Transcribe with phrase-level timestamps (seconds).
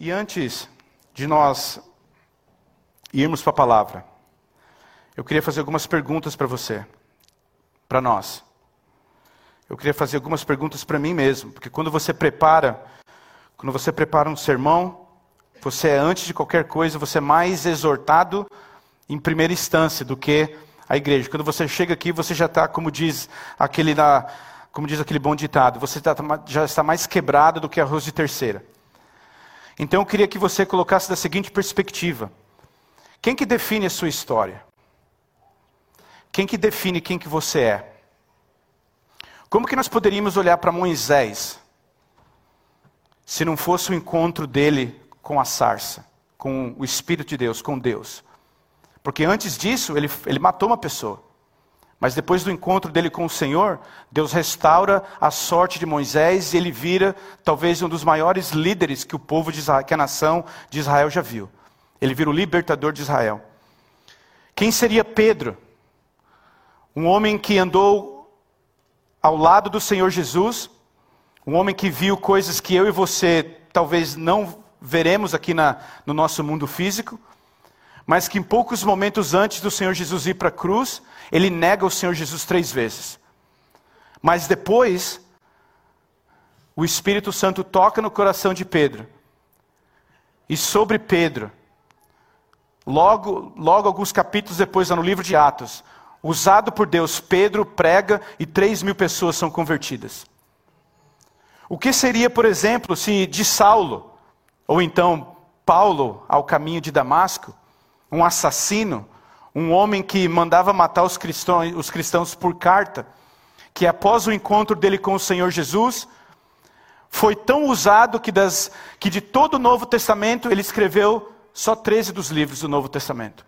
[0.00, 0.68] E antes
[1.12, 1.80] de nós
[3.12, 4.04] irmos para a palavra,
[5.16, 6.86] eu queria fazer algumas perguntas para você,
[7.88, 8.44] para nós.
[9.68, 12.80] Eu queria fazer algumas perguntas para mim mesmo, porque quando você prepara,
[13.56, 15.04] quando você prepara um sermão,
[15.60, 18.48] você é antes de qualquer coisa, você é mais exortado
[19.08, 20.56] em primeira instância do que
[20.88, 21.28] a igreja.
[21.28, 23.28] Quando você chega aqui, você já está, como diz
[23.58, 24.26] aquele na,
[24.70, 26.14] como diz aquele bom ditado, você tá,
[26.46, 28.64] já está mais quebrado do que arroz de terceira.
[29.78, 32.32] Então eu queria que você colocasse da seguinte perspectiva:
[33.22, 34.64] quem que define a sua história?
[36.32, 38.02] Quem que define quem que você é?
[39.48, 41.58] Como que nós poderíamos olhar para Moisés
[43.24, 46.04] se não fosse o encontro dele com a sarça,
[46.36, 48.22] com o Espírito de Deus, com Deus?
[49.02, 51.22] Porque antes disso, ele, ele matou uma pessoa.
[52.00, 53.80] Mas depois do encontro dele com o Senhor,
[54.10, 59.16] Deus restaura a sorte de Moisés e ele vira talvez um dos maiores líderes que
[59.16, 61.48] o povo Israel, que a nação de Israel já viu.
[62.00, 63.42] Ele vira o libertador de Israel.
[64.54, 65.56] Quem seria Pedro?
[66.94, 68.18] Um homem que andou
[69.20, 70.70] ao lado do Senhor Jesus,
[71.44, 76.14] um homem que viu coisas que eu e você talvez não veremos aqui na, no
[76.14, 77.18] nosso mundo físico,
[78.06, 81.84] mas que em poucos momentos antes do Senhor Jesus ir para a cruz, ele nega
[81.84, 83.18] o Senhor Jesus três vezes.
[84.20, 85.20] Mas depois,
[86.74, 89.06] o Espírito Santo toca no coração de Pedro.
[90.48, 91.52] E sobre Pedro,
[92.86, 95.84] logo, logo alguns capítulos depois, no livro de Atos,
[96.22, 100.26] usado por Deus, Pedro prega e três mil pessoas são convertidas.
[101.68, 104.10] O que seria, por exemplo, se de Saulo,
[104.66, 107.54] ou então Paulo ao caminho de Damasco,
[108.10, 109.06] um assassino,
[109.58, 113.04] um homem que mandava matar os cristãos, os cristãos por carta,
[113.74, 116.06] que após o encontro dele com o Senhor Jesus,
[117.10, 118.70] foi tão usado que, das,
[119.00, 123.44] que de todo o Novo Testamento ele escreveu só 13 dos livros do Novo Testamento.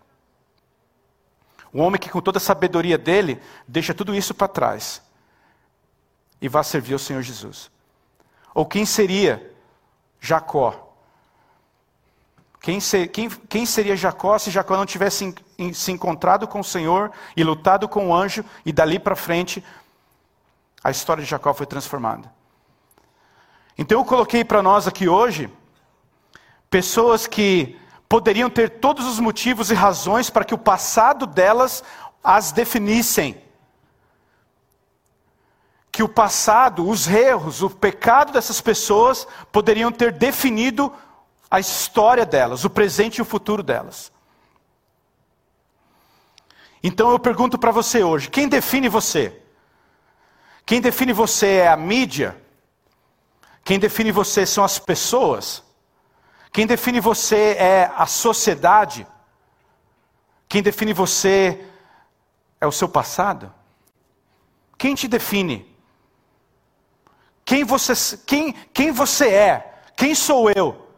[1.73, 5.01] Um homem que, com toda a sabedoria dele, deixa tudo isso para trás
[6.41, 7.71] e vai servir ao Senhor Jesus.
[8.53, 9.49] Ou quem seria
[10.19, 10.91] Jacó?
[12.61, 15.33] Quem, ser, quem, quem, seria Jacó se Jacó não tivesse
[15.73, 19.63] se encontrado com o Senhor e lutado com o anjo, e dali para frente
[20.83, 22.31] a história de Jacó foi transformada?
[23.77, 25.49] Então eu coloquei para nós aqui hoje
[26.69, 31.83] pessoas que poderiam ter todos os motivos e razões para que o passado delas
[32.23, 33.41] as definissem.
[35.91, 40.91] Que o passado, os erros, o pecado dessas pessoas poderiam ter definido
[41.49, 44.11] a história delas, o presente e o futuro delas.
[46.83, 49.41] Então eu pergunto para você hoje: quem define você?
[50.65, 52.35] Quem define você é a mídia?
[53.63, 55.63] Quem define você são as pessoas?
[56.51, 59.07] Quem define você é a sociedade?
[60.49, 61.65] Quem define você
[62.59, 63.53] é o seu passado?
[64.77, 65.71] Quem te define?
[67.45, 69.81] Quem você, quem, quem você é?
[69.95, 70.90] Quem sou eu?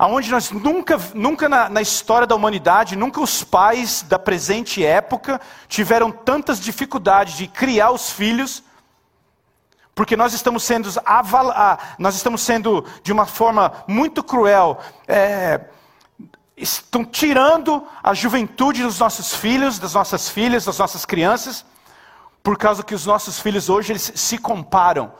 [0.00, 5.38] Aonde nós nunca, nunca na, na, história da humanidade, nunca os pais da presente época
[5.68, 8.64] tiveram tantas dificuldades de criar os filhos,
[9.94, 10.88] porque nós estamos sendo,
[11.98, 15.60] nós estamos sendo de uma forma muito cruel, é,
[16.56, 21.62] estão tirando a juventude dos nossos filhos, das nossas filhas, das nossas crianças,
[22.42, 25.12] por causa que os nossos filhos hoje eles se comparam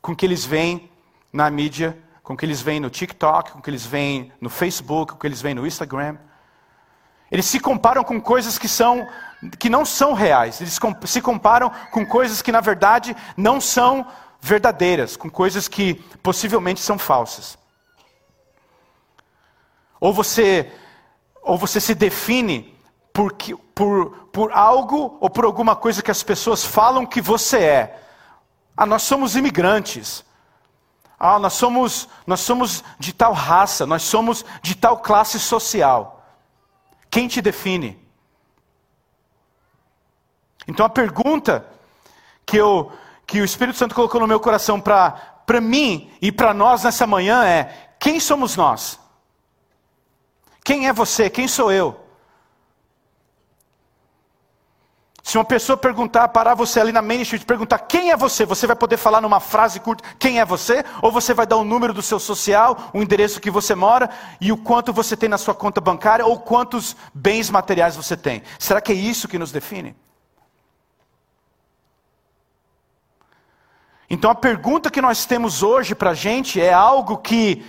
[0.00, 0.88] com o que eles veem
[1.32, 4.50] na mídia com o que eles veem no TikTok, com o que eles veem no
[4.50, 6.18] Facebook, com o que eles veem no Instagram.
[7.30, 9.08] Eles se comparam com coisas que são
[9.58, 10.60] que não são reais.
[10.60, 14.06] Eles se comparam com coisas que na verdade não são
[14.42, 17.56] verdadeiras, com coisas que possivelmente são falsas.
[19.98, 20.70] Ou você
[21.42, 22.78] ou você se define
[23.10, 23.32] por,
[23.74, 28.02] por, por algo ou por alguma coisa que as pessoas falam que você é.
[28.76, 30.27] Ah, nós somos imigrantes.
[31.18, 36.24] Ah, nós somos, nós somos de tal raça, nós somos de tal classe social.
[37.10, 37.98] Quem te define?
[40.66, 41.66] Então a pergunta
[42.46, 42.92] que, eu,
[43.26, 47.44] que o Espírito Santo colocou no meu coração para mim e para nós nessa manhã
[47.44, 49.00] é: quem somos nós?
[50.62, 51.28] Quem é você?
[51.28, 52.07] Quem sou eu?
[55.28, 58.66] Se uma pessoa perguntar, parar você ali na Main Street perguntar quem é você, você
[58.66, 60.82] vai poder falar numa frase curta quem é você?
[61.02, 64.08] Ou você vai dar o número do seu social, o endereço que você mora
[64.40, 68.42] e o quanto você tem na sua conta bancária ou quantos bens materiais você tem?
[68.58, 69.94] Será que é isso que nos define?
[74.08, 77.66] Então a pergunta que nós temos hoje para a gente é algo que,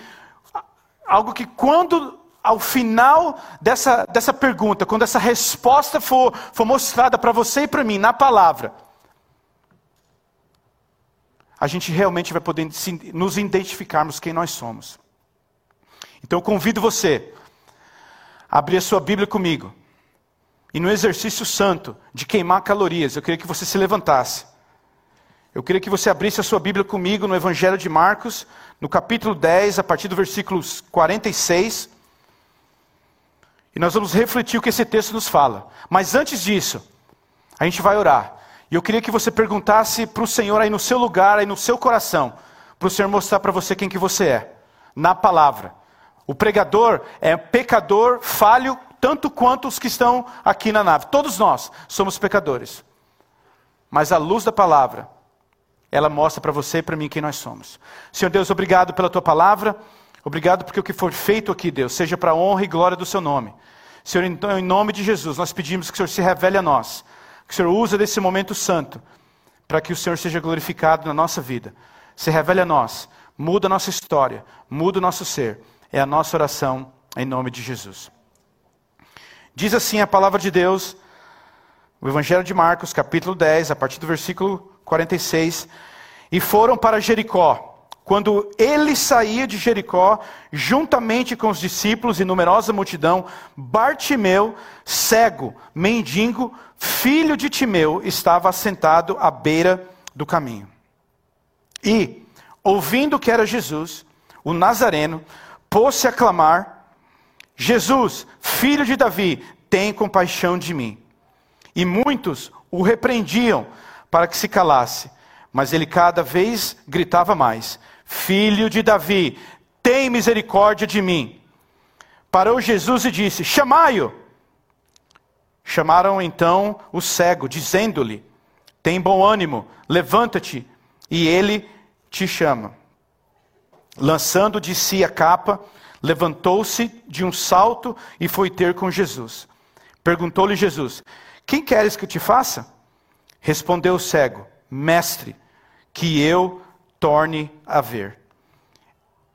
[1.06, 7.32] algo que quando ao final dessa, dessa pergunta, quando essa resposta for, for mostrada para
[7.32, 8.74] você e para mim na palavra,
[11.60, 12.70] a gente realmente vai poder
[13.14, 14.98] nos identificarmos quem nós somos.
[16.24, 17.34] Então eu convido você
[18.50, 19.74] a abrir a sua Bíblia comigo.
[20.74, 24.46] E no exercício santo de queimar calorias, eu queria que você se levantasse.
[25.54, 28.48] Eu queria que você abrisse a sua Bíblia comigo no Evangelho de Marcos,
[28.80, 30.62] no capítulo 10, a partir do versículo
[30.92, 31.90] 46.
[33.76, 35.68] E nós vamos refletir o que esse texto nos fala.
[35.90, 36.82] Mas antes disso,
[37.60, 38.36] a gente vai orar.
[38.72, 41.58] E eu queria que você perguntasse para o Senhor aí no seu lugar, aí no
[41.58, 42.34] seu coração,
[42.78, 44.54] para o Senhor mostrar para você quem que você é,
[44.96, 45.74] na palavra.
[46.28, 51.08] O pregador é pecador, falho, tanto quanto os que estão aqui na nave.
[51.08, 52.84] Todos nós somos pecadores.
[53.90, 55.10] Mas a luz da palavra,
[55.92, 57.80] ela mostra para você e para mim quem nós somos.
[58.12, 59.76] Senhor Deus, obrigado pela tua palavra.
[60.24, 63.06] Obrigado porque o que for feito aqui, Deus, seja para a honra e glória do
[63.06, 63.54] seu nome.
[64.04, 67.04] Senhor, então, em nome de Jesus, nós pedimos que o Senhor se revele a nós.
[67.48, 69.02] Que o Senhor use desse momento santo
[69.68, 71.74] para que o Senhor seja glorificado na nossa vida.
[72.16, 73.08] Se revele a nós,
[73.38, 75.62] muda a nossa história, muda o nosso ser.
[75.92, 78.12] É a nossa oração em nome de Jesus.
[79.54, 80.96] Diz assim a palavra de Deus,
[82.02, 85.68] o Evangelho de Marcos, capítulo 10, a partir do versículo 46.
[86.32, 87.69] E foram para Jericó.
[88.10, 90.20] Quando ele saía de Jericó,
[90.52, 93.26] juntamente com os discípulos e numerosa multidão,
[93.56, 100.68] Bartimeu, cego, mendigo, filho de Timeu, estava assentado à beira do caminho.
[101.84, 102.26] E,
[102.64, 104.04] ouvindo que era Jesus,
[104.44, 105.24] o Nazareno,
[105.70, 106.88] pôs-se a clamar:
[107.56, 110.98] Jesus, filho de Davi, tem compaixão de mim.
[111.76, 113.68] E muitos o repreendiam
[114.10, 115.12] para que se calasse,
[115.54, 117.80] mas ele cada vez gritava mais:
[118.12, 119.38] Filho de Davi,
[119.84, 121.40] tem misericórdia de mim.
[122.32, 124.12] Parou Jesus e disse: Chamai-o.
[125.64, 128.26] Chamaram então o cego, dizendo-lhe:
[128.82, 130.66] Tem bom ânimo, levanta-te,
[131.10, 131.70] e ele
[132.10, 132.74] te chama.
[133.96, 135.60] Lançando de si a capa,
[136.02, 139.48] levantou-se de um salto e foi ter com Jesus.
[140.04, 141.04] Perguntou-lhe Jesus:
[141.46, 142.74] Quem queres que eu te faça?
[143.40, 145.36] Respondeu o cego: Mestre,
[145.94, 146.60] que eu
[147.00, 148.20] torne a ver.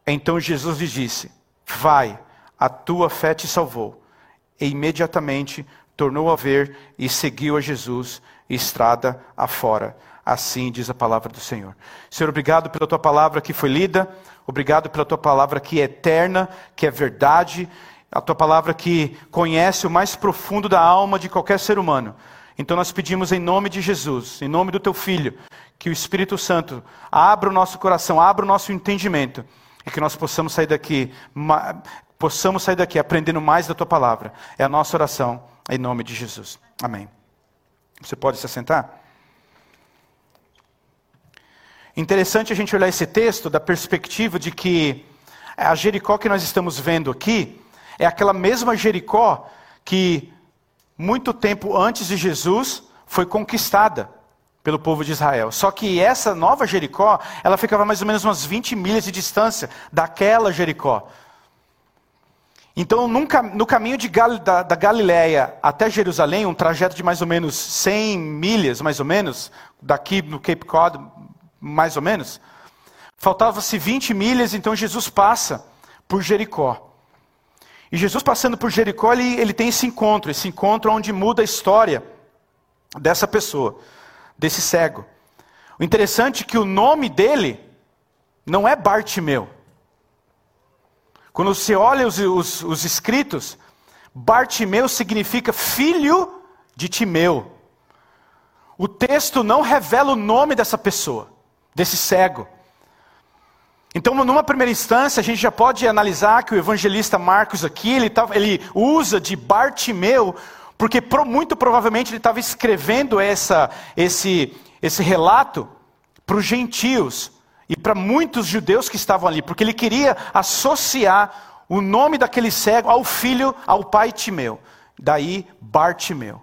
[0.07, 1.31] Então Jesus lhe disse:
[1.67, 2.19] Vai,
[2.59, 4.03] a tua fé te salvou.
[4.61, 5.67] E imediatamente
[5.97, 9.97] tornou a ver e seguiu a Jesus, estrada afora.
[10.25, 11.77] Assim diz a palavra do Senhor.
[12.11, 14.09] Senhor, obrigado pela tua palavra que foi lida,
[14.47, 17.69] obrigado pela tua palavra que é eterna, que é verdade,
[18.11, 22.15] a tua palavra que conhece o mais profundo da alma de qualquer ser humano.
[22.57, 25.37] Então nós pedimos em nome de Jesus, em nome do teu filho,
[25.79, 29.45] que o Espírito Santo abra o nosso coração, abra o nosso entendimento
[29.87, 31.13] e que nós possamos sair daqui,
[32.19, 34.33] possamos sair daqui aprendendo mais da tua palavra.
[34.59, 36.59] É a nossa oração em nome de Jesus.
[36.83, 37.09] Amém.
[38.01, 39.01] Você pode se assentar?
[41.97, 45.07] Interessante a gente olhar esse texto da perspectiva de que
[45.57, 47.61] a Jericó que nós estamos vendo aqui
[47.99, 49.49] é aquela mesma Jericó
[49.85, 50.33] que
[50.99, 54.11] muito tempo antes de Jesus foi conquistada
[54.65, 55.53] pelo povo de Israel.
[55.53, 59.69] Só que essa nova Jericó, ela ficava mais ou menos umas 20 milhas de distância
[59.93, 61.07] daquela Jericó.
[62.75, 67.55] Então, no caminho Gal, da, da Galiléia até Jerusalém, um trajeto de mais ou menos
[67.55, 70.99] 100 milhas, mais ou menos, daqui no Cape Cod,
[71.61, 72.41] mais ou menos,
[73.19, 75.65] faltava-se 20 milhas, então Jesus passa
[76.09, 76.91] por Jericó.
[77.93, 81.45] E Jesus passando por Jericó, ele, ele tem esse encontro, esse encontro onde muda a
[81.45, 82.03] história
[82.99, 83.79] dessa pessoa
[84.39, 85.05] desse cego.
[85.79, 87.61] O interessante é que o nome dele
[88.47, 89.49] não é Bartimeu.
[91.33, 93.59] Quando você olha os, os, os escritos,
[94.15, 96.41] Bartimeu significa filho
[96.77, 97.53] de Timeu.
[98.79, 101.29] O texto não revela o nome dessa pessoa,
[101.75, 102.47] desse cego.
[103.95, 108.11] Então, numa primeira instância, a gente já pode analisar que o evangelista Marcos aqui, ele,
[108.11, 110.35] tá, ele usa de Bartimeu
[110.77, 115.69] porque muito provavelmente ele estava escrevendo essa, esse, esse relato
[116.27, 117.33] para os gentios
[117.69, 122.91] e para muitos judeus que estavam ali, porque ele queria associar o nome daquele cego
[122.91, 124.61] ao filho, ao pai Timeu.
[124.99, 126.43] Daí Bartimeu.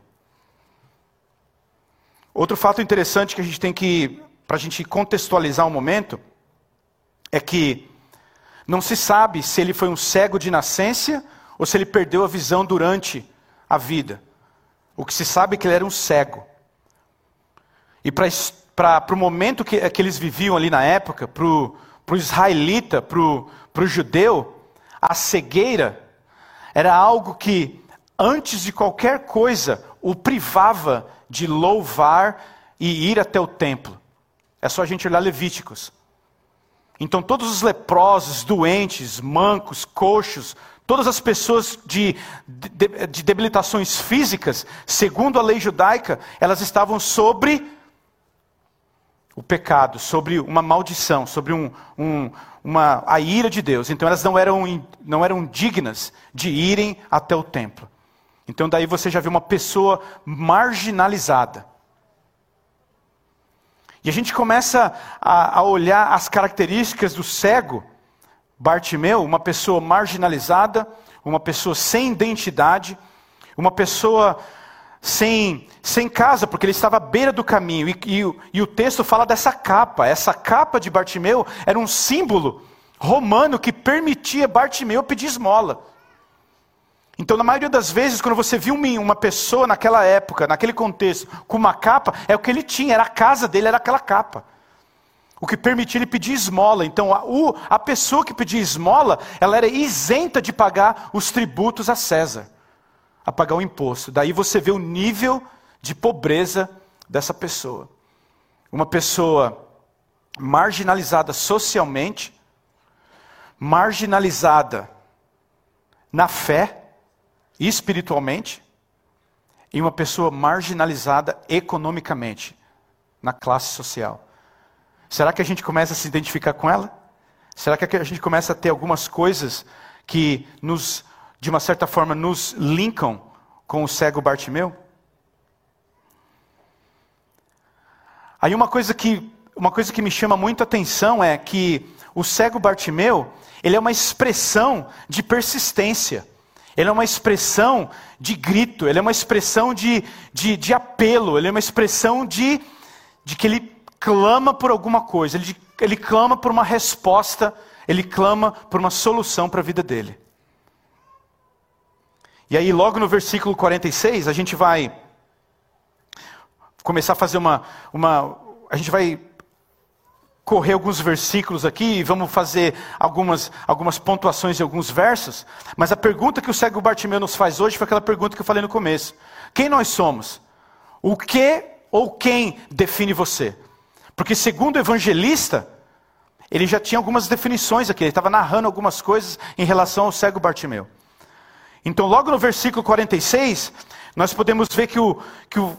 [2.34, 6.20] Outro fato interessante que a gente tem que, para a gente contextualizar um momento,
[7.32, 7.90] é que
[8.66, 11.24] não se sabe se ele foi um cego de nascença
[11.58, 13.30] ou se ele perdeu a visão durante
[13.72, 14.22] a vida.
[14.98, 16.46] O que se sabe é que ele era um cego.
[18.04, 21.76] E para o momento que, que eles viviam ali na época, para o
[22.14, 24.60] israelita, para o judeu,
[25.02, 26.04] a cegueira
[26.74, 27.82] era algo que,
[28.20, 32.44] antes de qualquer coisa, o privava de louvar
[32.78, 33.98] e ir até o templo.
[34.62, 35.94] É só a gente olhar Levíticos.
[37.00, 42.16] Então, todos os leprosos, doentes, mancos, coxos, todas as pessoas de,
[42.48, 47.66] de, de, debilitações físicas, segundo a lei judaica, elas estavam sobre
[49.36, 52.30] o pecado, sobre uma maldição, sobre um, um,
[52.64, 53.90] uma, a ira de Deus.
[53.90, 57.90] Então elas não eram, não eram dignas de irem até o templo.
[58.48, 61.66] Então daí você já vê uma pessoa marginalizada.
[64.04, 67.84] E a gente começa a, a olhar as características do cego,
[68.62, 70.88] Bartimeu, uma pessoa marginalizada,
[71.26, 72.96] uma pessoa sem identidade,
[73.58, 74.38] uma pessoa
[75.02, 77.90] sem, sem casa, porque ele estava à beira do caminho.
[77.90, 80.06] E, e, e, o texto fala dessa capa.
[80.06, 82.62] Essa capa de Bartimeu era um símbolo
[83.00, 85.82] romano que permitia Bartimeu pedir esmola.
[87.18, 91.58] Então, na maioria das vezes, quando você viu uma pessoa naquela época, naquele contexto, com
[91.58, 94.46] uma capa, é o que ele tinha, era a casa dele, era aquela capa.
[95.42, 96.86] O que permitia ele pedir esmola.
[96.86, 101.90] Então, a, o, a pessoa que pedia esmola, ela era isenta de pagar os tributos
[101.90, 102.48] a César
[103.26, 104.12] a pagar o imposto.
[104.12, 105.42] Daí você vê o nível
[105.82, 106.70] de pobreza
[107.08, 107.90] dessa pessoa.
[108.72, 109.68] Uma pessoa
[110.40, 112.34] marginalizada socialmente,
[113.60, 114.90] marginalizada
[116.12, 116.84] na fé
[117.60, 118.64] e espiritualmente,
[119.74, 122.58] e uma pessoa marginalizada economicamente
[123.22, 124.28] na classe social.
[125.12, 126.90] Será que a gente começa a se identificar com ela?
[127.54, 129.66] Será que a gente começa a ter algumas coisas
[130.08, 131.04] que nos
[131.42, 133.20] de uma certa forma, nos linkam
[133.66, 134.74] com o cego Bartimeu?
[138.40, 142.24] Aí uma coisa que, uma coisa que me chama muito a atenção é que o
[142.24, 146.28] cego Bartimeu, ele é uma expressão de persistência.
[146.78, 147.90] Ele é uma expressão
[148.20, 152.62] de grito, ele é uma expressão de, de, de apelo, ele é uma expressão de,
[153.26, 157.54] de que ele clama por alguma coisa, ele, ele clama por uma resposta,
[157.88, 160.20] ele clama por uma solução para a vida dele.
[162.50, 164.92] E aí, logo no versículo 46, a gente vai
[166.84, 167.62] começar a fazer uma.
[167.94, 168.38] uma
[168.72, 169.20] a gente vai
[170.44, 175.46] correr alguns versículos aqui e vamos fazer algumas, algumas pontuações em alguns versos.
[175.78, 178.46] Mas a pergunta que o cego Bartimeu nos faz hoje foi aquela pergunta que eu
[178.46, 179.14] falei no começo:
[179.54, 180.42] Quem nós somos?
[181.04, 183.56] O que ou quem define você?
[184.16, 185.68] Porque, segundo o evangelista,
[186.50, 190.40] ele já tinha algumas definições aqui, ele estava narrando algumas coisas em relação ao cego
[190.40, 190.88] Bartimeu.
[191.84, 193.72] Então, logo no versículo 46,
[194.16, 195.78] nós podemos ver que o, que o,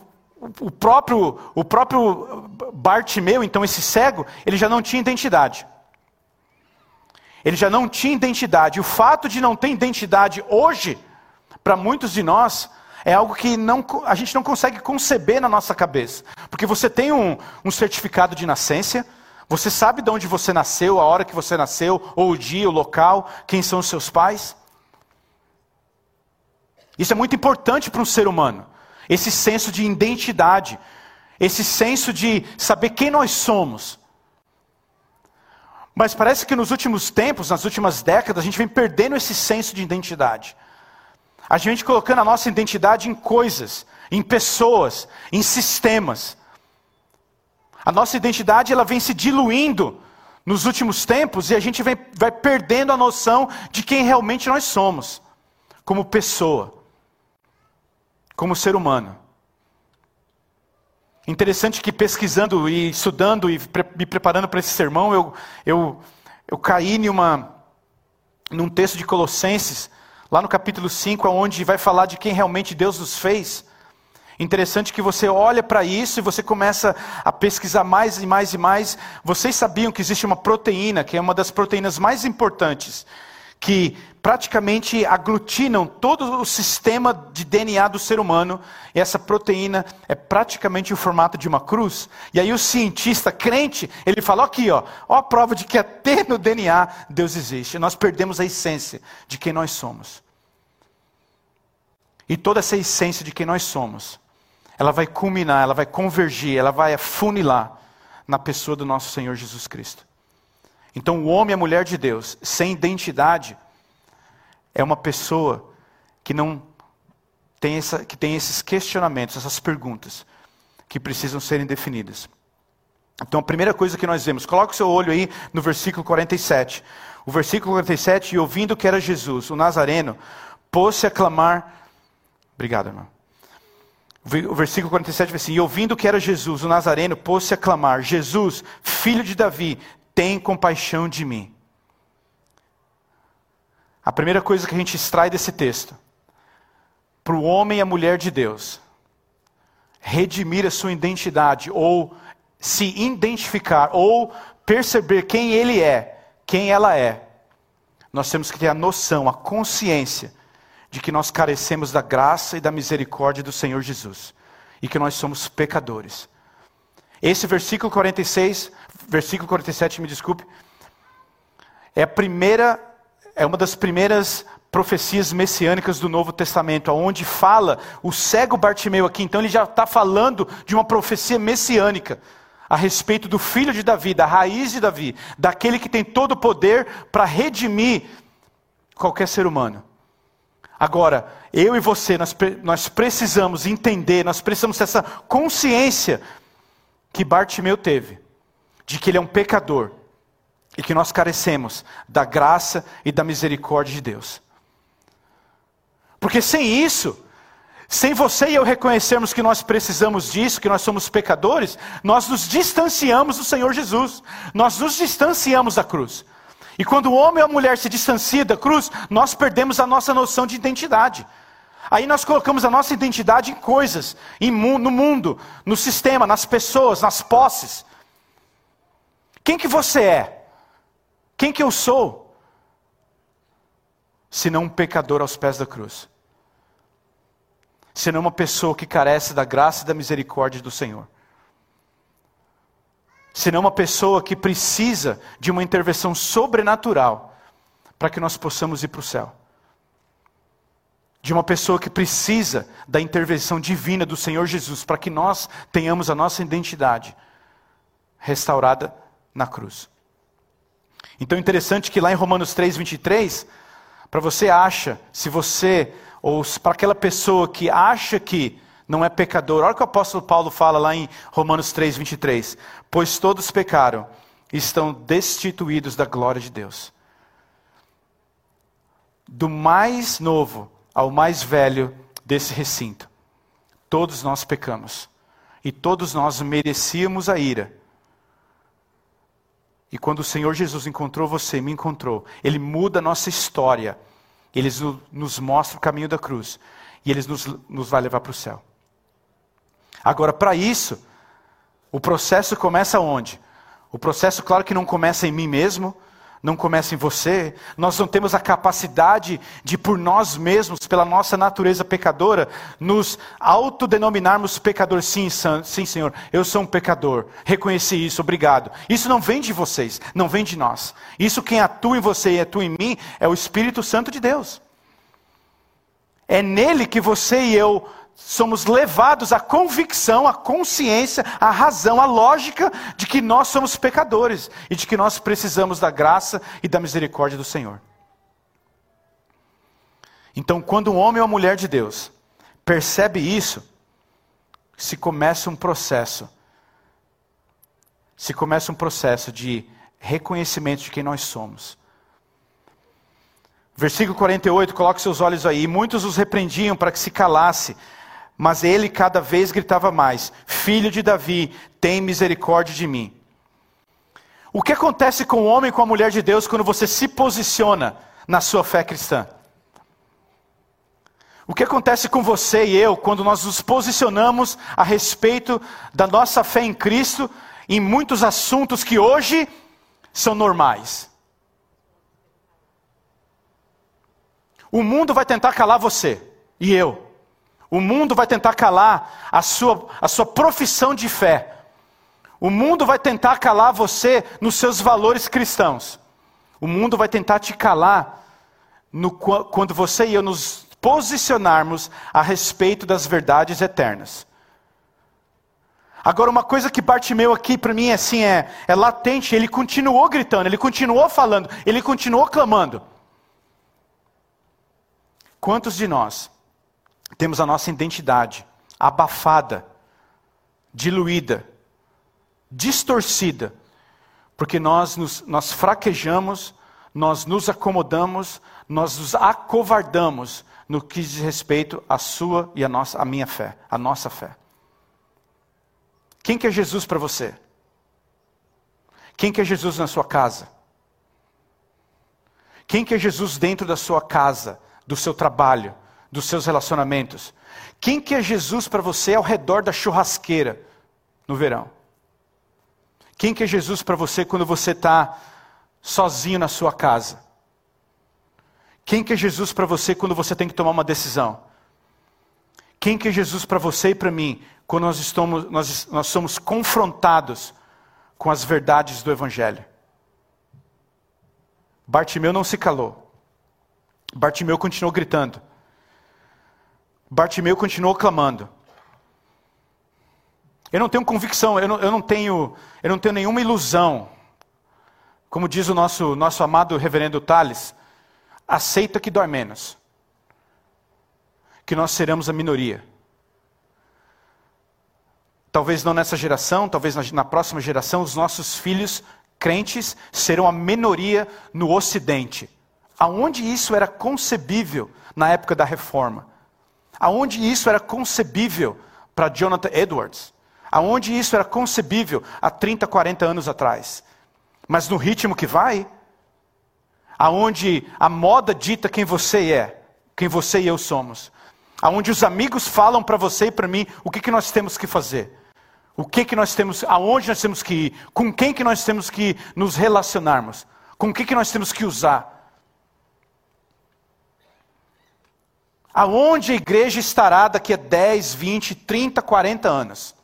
[0.60, 5.66] o, próprio, o próprio Bartimeu, então esse cego, ele já não tinha identidade.
[7.44, 8.80] Ele já não tinha identidade.
[8.80, 10.98] O fato de não ter identidade hoje,
[11.62, 12.70] para muitos de nós,
[13.04, 16.24] é algo que não, a gente não consegue conceber na nossa cabeça.
[16.50, 19.04] Porque você tem um, um certificado de nascença,
[19.48, 22.72] você sabe de onde você nasceu, a hora que você nasceu, ou o dia, o
[22.72, 24.56] local, quem são os seus pais.
[26.98, 28.66] Isso é muito importante para um ser humano.
[29.08, 30.78] Esse senso de identidade,
[31.40, 33.98] esse senso de saber quem nós somos.
[35.94, 39.74] Mas parece que nos últimos tempos, nas últimas décadas, a gente vem perdendo esse senso
[39.74, 40.56] de identidade.
[41.52, 46.36] A gente colocando a nossa identidade em coisas, em pessoas, em sistemas.
[47.84, 50.00] A nossa identidade ela vem se diluindo
[50.46, 54.64] nos últimos tempos e a gente vem, vai perdendo a noção de quem realmente nós
[54.64, 55.20] somos,
[55.84, 56.82] como pessoa
[58.42, 59.16] como ser humano.
[61.28, 63.60] Interessante que pesquisando e estudando e
[63.96, 65.32] me preparando para esse sermão, eu,
[65.64, 66.00] eu,
[66.48, 67.54] eu caí em uma,
[68.50, 69.88] num texto de Colossenses,
[70.32, 73.66] lá no capítulo 5, onde vai falar de quem realmente Deus nos fez.
[74.38, 78.58] Interessante que você olha para isso e você começa a pesquisar mais e mais e
[78.58, 78.96] mais.
[79.22, 83.04] Vocês sabiam que existe uma proteína, que é uma das proteínas mais importantes
[83.62, 88.60] que praticamente aglutinam todo o sistema de DNA do ser humano,
[88.92, 92.08] e essa proteína é praticamente o formato de uma cruz.
[92.34, 96.24] E aí o cientista crente, ele fala aqui, ó, ó a prova de que até
[96.24, 97.78] no DNA Deus existe.
[97.78, 100.24] Nós perdemos a essência de quem nós somos.
[102.28, 104.18] E toda essa essência de quem nós somos,
[104.76, 107.78] ela vai culminar, ela vai convergir, ela vai afunilar
[108.26, 110.04] na pessoa do nosso Senhor Jesus Cristo.
[110.94, 113.56] Então, o homem e a mulher de Deus, sem identidade,
[114.74, 115.72] é uma pessoa
[116.22, 116.62] que não
[117.60, 120.26] tem, essa, que tem esses questionamentos, essas perguntas,
[120.88, 122.28] que precisam serem definidas.
[123.20, 126.82] Então a primeira coisa que nós vemos, coloque o seu olho aí no versículo 47.
[127.24, 130.16] O versículo 47, e ouvindo que era Jesus, o Nazareno,
[130.70, 131.86] pôs-se a clamar.
[132.54, 133.06] Obrigado, irmão.
[134.48, 138.02] O versículo 47 diz assim: E ouvindo que era Jesus, o Nazareno, pôs-se a clamar:
[138.02, 139.78] Jesus, filho de Davi,
[140.14, 141.54] tem compaixão de mim.
[144.04, 145.96] A primeira coisa que a gente extrai desse texto,
[147.22, 148.80] para o homem e a mulher de Deus,
[150.00, 152.14] redimir a sua identidade, ou
[152.58, 154.32] se identificar, ou
[154.66, 157.28] perceber quem ele é, quem ela é,
[158.12, 160.32] nós temos que ter a noção, a consciência
[160.90, 164.34] de que nós carecemos da graça e da misericórdia do Senhor Jesus
[164.82, 166.28] e que nós somos pecadores.
[167.22, 168.70] Esse versículo 46,
[169.08, 170.44] versículo 47, me desculpe,
[171.94, 172.80] é a primeira,
[173.34, 179.22] é uma das primeiras profecias messiânicas do Novo Testamento, onde fala o cego Bartimeu aqui.
[179.22, 182.18] Então ele já está falando de uma profecia messiânica
[182.68, 186.36] a respeito do filho de Davi, da raiz de Davi, daquele que tem todo o
[186.36, 188.04] poder para redimir
[188.94, 189.84] qualquer ser humano.
[190.80, 196.20] Agora, eu e você, nós, nós precisamos entender, nós precisamos ter essa consciência
[197.12, 198.18] que Bartimeu teve,
[198.86, 199.90] de que ele é um pecador
[200.76, 204.40] e que nós carecemos da graça e da misericórdia de Deus.
[206.18, 207.18] Porque sem isso,
[207.88, 212.48] sem você e eu reconhecermos que nós precisamos disso, que nós somos pecadores, nós nos
[212.48, 214.22] distanciamos do Senhor Jesus,
[214.54, 216.24] nós nos distanciamos da cruz.
[216.78, 220.14] E quando o homem ou a mulher se distancia da cruz, nós perdemos a nossa
[220.14, 221.26] noção de identidade.
[221.90, 227.20] Aí nós colocamos a nossa identidade em coisas, no mundo, no sistema, nas pessoas, nas
[227.20, 227.84] posses.
[229.44, 230.46] Quem que você é?
[231.36, 232.36] Quem que eu sou?
[234.30, 236.08] Se não um pecador aos pés da cruz.
[237.92, 241.06] Se não uma pessoa que carece da graça e da misericórdia do Senhor
[243.32, 247.34] senão uma pessoa que precisa de uma intervenção sobrenatural
[247.98, 249.34] para que nós possamos ir para o céu.
[251.22, 256.10] De uma pessoa que precisa da intervenção divina do Senhor Jesus para que nós tenhamos
[256.10, 257.16] a nossa identidade
[258.18, 258.94] restaurada
[259.34, 259.88] na cruz.
[261.20, 263.46] Então é interessante que lá em Romanos 3, 23,
[264.10, 269.64] para você acha, se você, ou para aquela pessoa que acha que não é pecador.
[269.64, 272.58] Olha o que o apóstolo Paulo fala lá em Romanos 3, 23.
[272.90, 274.06] Pois todos pecaram
[274.52, 276.92] e estão destituídos da glória de Deus.
[279.26, 283.08] Do mais novo ao mais velho desse recinto,
[283.88, 285.08] todos nós pecamos.
[285.64, 287.72] E todos nós merecíamos a ira.
[289.92, 293.98] E quando o Senhor Jesus encontrou você, me encontrou, Ele muda a nossa história.
[294.54, 294.70] Ele
[295.12, 296.58] nos mostra o caminho da cruz.
[297.04, 298.62] E Ele nos, nos vai levar para o céu.
[300.02, 300.98] Agora, para isso,
[301.92, 303.38] o processo começa onde?
[303.92, 305.94] O processo, claro que não começa em mim mesmo,
[306.42, 307.54] não começa em você.
[307.76, 312.48] Nós não temos a capacidade de, por nós mesmos, pela nossa natureza pecadora,
[312.80, 315.04] nos autodenominarmos pecadores.
[315.04, 317.26] Sim, sim, Senhor, eu sou um pecador.
[317.44, 318.72] Reconheci isso, obrigado.
[318.88, 320.94] Isso não vem de vocês, não vem de nós.
[321.18, 324.60] Isso quem atua em você e atua em mim é o Espírito Santo de Deus.
[326.26, 332.06] É nele que você e eu somos levados à convicção, à consciência, à razão, à
[332.06, 336.80] lógica de que nós somos pecadores e de que nós precisamos da graça e da
[336.80, 337.80] misericórdia do Senhor.
[340.34, 342.10] Então, quando um homem ou uma mulher de Deus
[342.64, 343.62] percebe isso,
[344.76, 346.28] se começa um processo,
[348.16, 351.78] se começa um processo de reconhecimento de quem nós somos.
[353.76, 355.66] Versículo 48, coloque seus olhos aí.
[355.66, 357.76] Muitos os repreendiam para que se calasse,
[358.42, 363.14] mas ele cada vez gritava mais: Filho de Davi, tem misericórdia de mim.
[364.52, 367.06] O que acontece com o homem e com a mulher de Deus quando você se
[367.06, 369.28] posiciona na sua fé cristã?
[371.46, 375.62] O que acontece com você e eu quando nós nos posicionamos a respeito
[375.94, 377.30] da nossa fé em Cristo
[377.68, 379.48] em muitos assuntos que hoje
[380.12, 381.08] são normais?
[384.68, 386.20] O mundo vai tentar calar você
[386.58, 387.11] e eu.
[387.72, 391.56] O mundo vai tentar calar a sua, a sua profissão de fé.
[392.38, 395.98] O mundo vai tentar calar você nos seus valores cristãos.
[396.60, 398.26] O mundo vai tentar te calar
[398.92, 404.26] no, quando você e eu nos posicionarmos a respeito das verdades eternas.
[406.04, 410.46] Agora, uma coisa que Bartimeu aqui para mim assim é, é latente, ele continuou gritando,
[410.46, 412.82] ele continuou falando, ele continuou clamando.
[415.40, 416.30] Quantos de nós
[417.16, 418.46] temos a nossa identidade
[418.82, 419.64] abafada,
[420.74, 421.46] diluída,
[422.50, 423.54] distorcida,
[424.36, 426.52] porque nós, nos, nós fraquejamos,
[426.92, 432.98] nós nos acomodamos, nós nos acovardamos no que diz respeito à sua e à nossa,
[433.00, 434.34] à minha fé, à nossa fé.
[436.22, 437.34] Quem que é Jesus para você?
[439.16, 440.48] Quem que é Jesus na sua casa?
[442.66, 445.74] Quem que é Jesus dentro da sua casa, do seu trabalho,
[446.12, 447.32] dos seus relacionamentos?
[447.80, 450.60] Quem que é Jesus para você ao redor da churrasqueira
[451.26, 451.70] no verão?
[453.16, 455.18] Quem que é Jesus para você quando você está
[455.80, 457.18] sozinho na sua casa?
[458.84, 461.40] Quem que é Jesus para você quando você tem que tomar uma decisão?
[462.78, 466.38] Quem que é Jesus para você e para mim quando nós, estamos, nós, nós somos
[466.38, 467.54] confrontados
[468.18, 469.64] com as verdades do Evangelho?
[471.86, 473.12] Bartimeu não se calou.
[474.14, 475.40] Bartimeu continuou gritando.
[477.14, 478.48] Bartimeu continuou clamando.
[480.72, 484.08] Eu não tenho convicção, eu não, eu não, tenho, eu não tenho nenhuma ilusão.
[485.28, 487.74] Como diz o nosso, nosso amado reverendo Tales,
[488.48, 489.76] aceita que dói menos.
[491.66, 492.82] Que nós seremos a minoria.
[495.52, 499.04] Talvez não nessa geração, talvez na, na próxima geração, os nossos filhos
[499.38, 502.48] crentes serão a minoria no Ocidente.
[502.98, 506.31] Aonde isso era concebível na época da reforma?
[507.02, 508.78] Aonde isso era concebível
[509.12, 510.32] para Jonathan Edwards?
[510.70, 514.04] Aonde isso era concebível há 30, 40 anos atrás?
[514.68, 515.84] Mas no ritmo que vai,
[517.18, 519.82] aonde a moda dita quem você é,
[520.14, 521.32] quem você e eu somos,
[521.82, 524.86] aonde os amigos falam para você e para mim o que, que nós temos que
[524.86, 525.36] fazer,
[525.96, 529.10] o que, que nós temos, aonde nós temos que ir, com quem que nós temos
[529.10, 532.31] que nos relacionarmos, com o que, que nós temos que usar.
[535.94, 540.14] Aonde a igreja estará daqui a 10, 20, 30, 40 anos?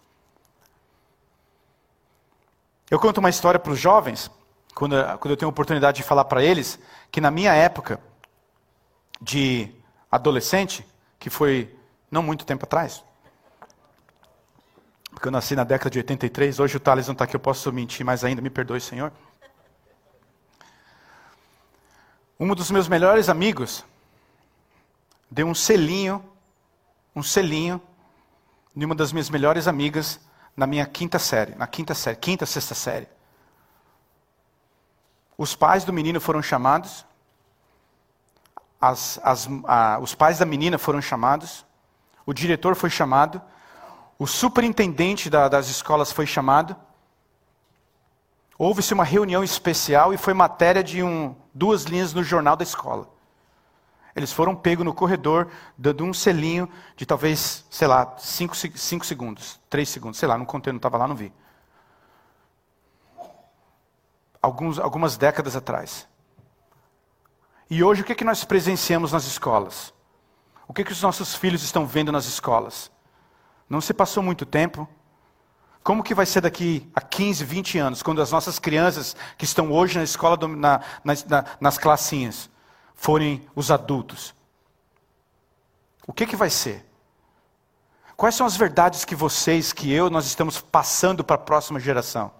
[2.90, 4.30] Eu conto uma história para os jovens,
[4.74, 6.78] quando, quando eu tenho a oportunidade de falar para eles,
[7.10, 8.00] que na minha época
[9.20, 9.70] de
[10.10, 10.86] adolescente,
[11.18, 11.76] que foi
[12.10, 13.04] não muito tempo atrás,
[15.10, 17.70] porque eu nasci na década de 83, hoje o Thales não está aqui, eu posso
[17.72, 19.12] mentir mais ainda, me perdoe, Senhor.
[22.40, 23.84] Um dos meus melhores amigos
[25.30, 26.24] deu um selinho,
[27.14, 27.80] um selinho,
[28.74, 30.20] de uma das minhas melhores amigas
[30.56, 33.08] na minha quinta série, na quinta série, quinta, sexta série.
[35.36, 37.04] Os pais do menino foram chamados,
[38.80, 41.64] as, as, a, os pais da menina foram chamados,
[42.24, 43.40] o diretor foi chamado,
[44.18, 46.76] o superintendente da, das escolas foi chamado.
[48.58, 53.08] Houve-se uma reunião especial e foi matéria de um, duas linhas no jornal da escola.
[54.18, 59.60] Eles foram pegos no corredor, dando um selinho de talvez, sei lá, cinco, cinco segundos,
[59.70, 61.32] três segundos, sei lá, não contei, não estava lá, não vi.
[64.42, 66.08] Alguns, algumas décadas atrás.
[67.70, 69.94] E hoje o que, é que nós presenciamos nas escolas?
[70.66, 72.90] O que, é que os nossos filhos estão vendo nas escolas?
[73.70, 74.88] Não se passou muito tempo.
[75.84, 79.70] Como que vai ser daqui a 15, 20 anos, quando as nossas crianças que estão
[79.70, 82.50] hoje na escola, na, na, nas classinhas,
[82.98, 84.34] forem os adultos?
[86.04, 86.84] O que, que vai ser?
[88.16, 92.32] Quais são as verdades que vocês, que eu, nós estamos passando para a próxima geração?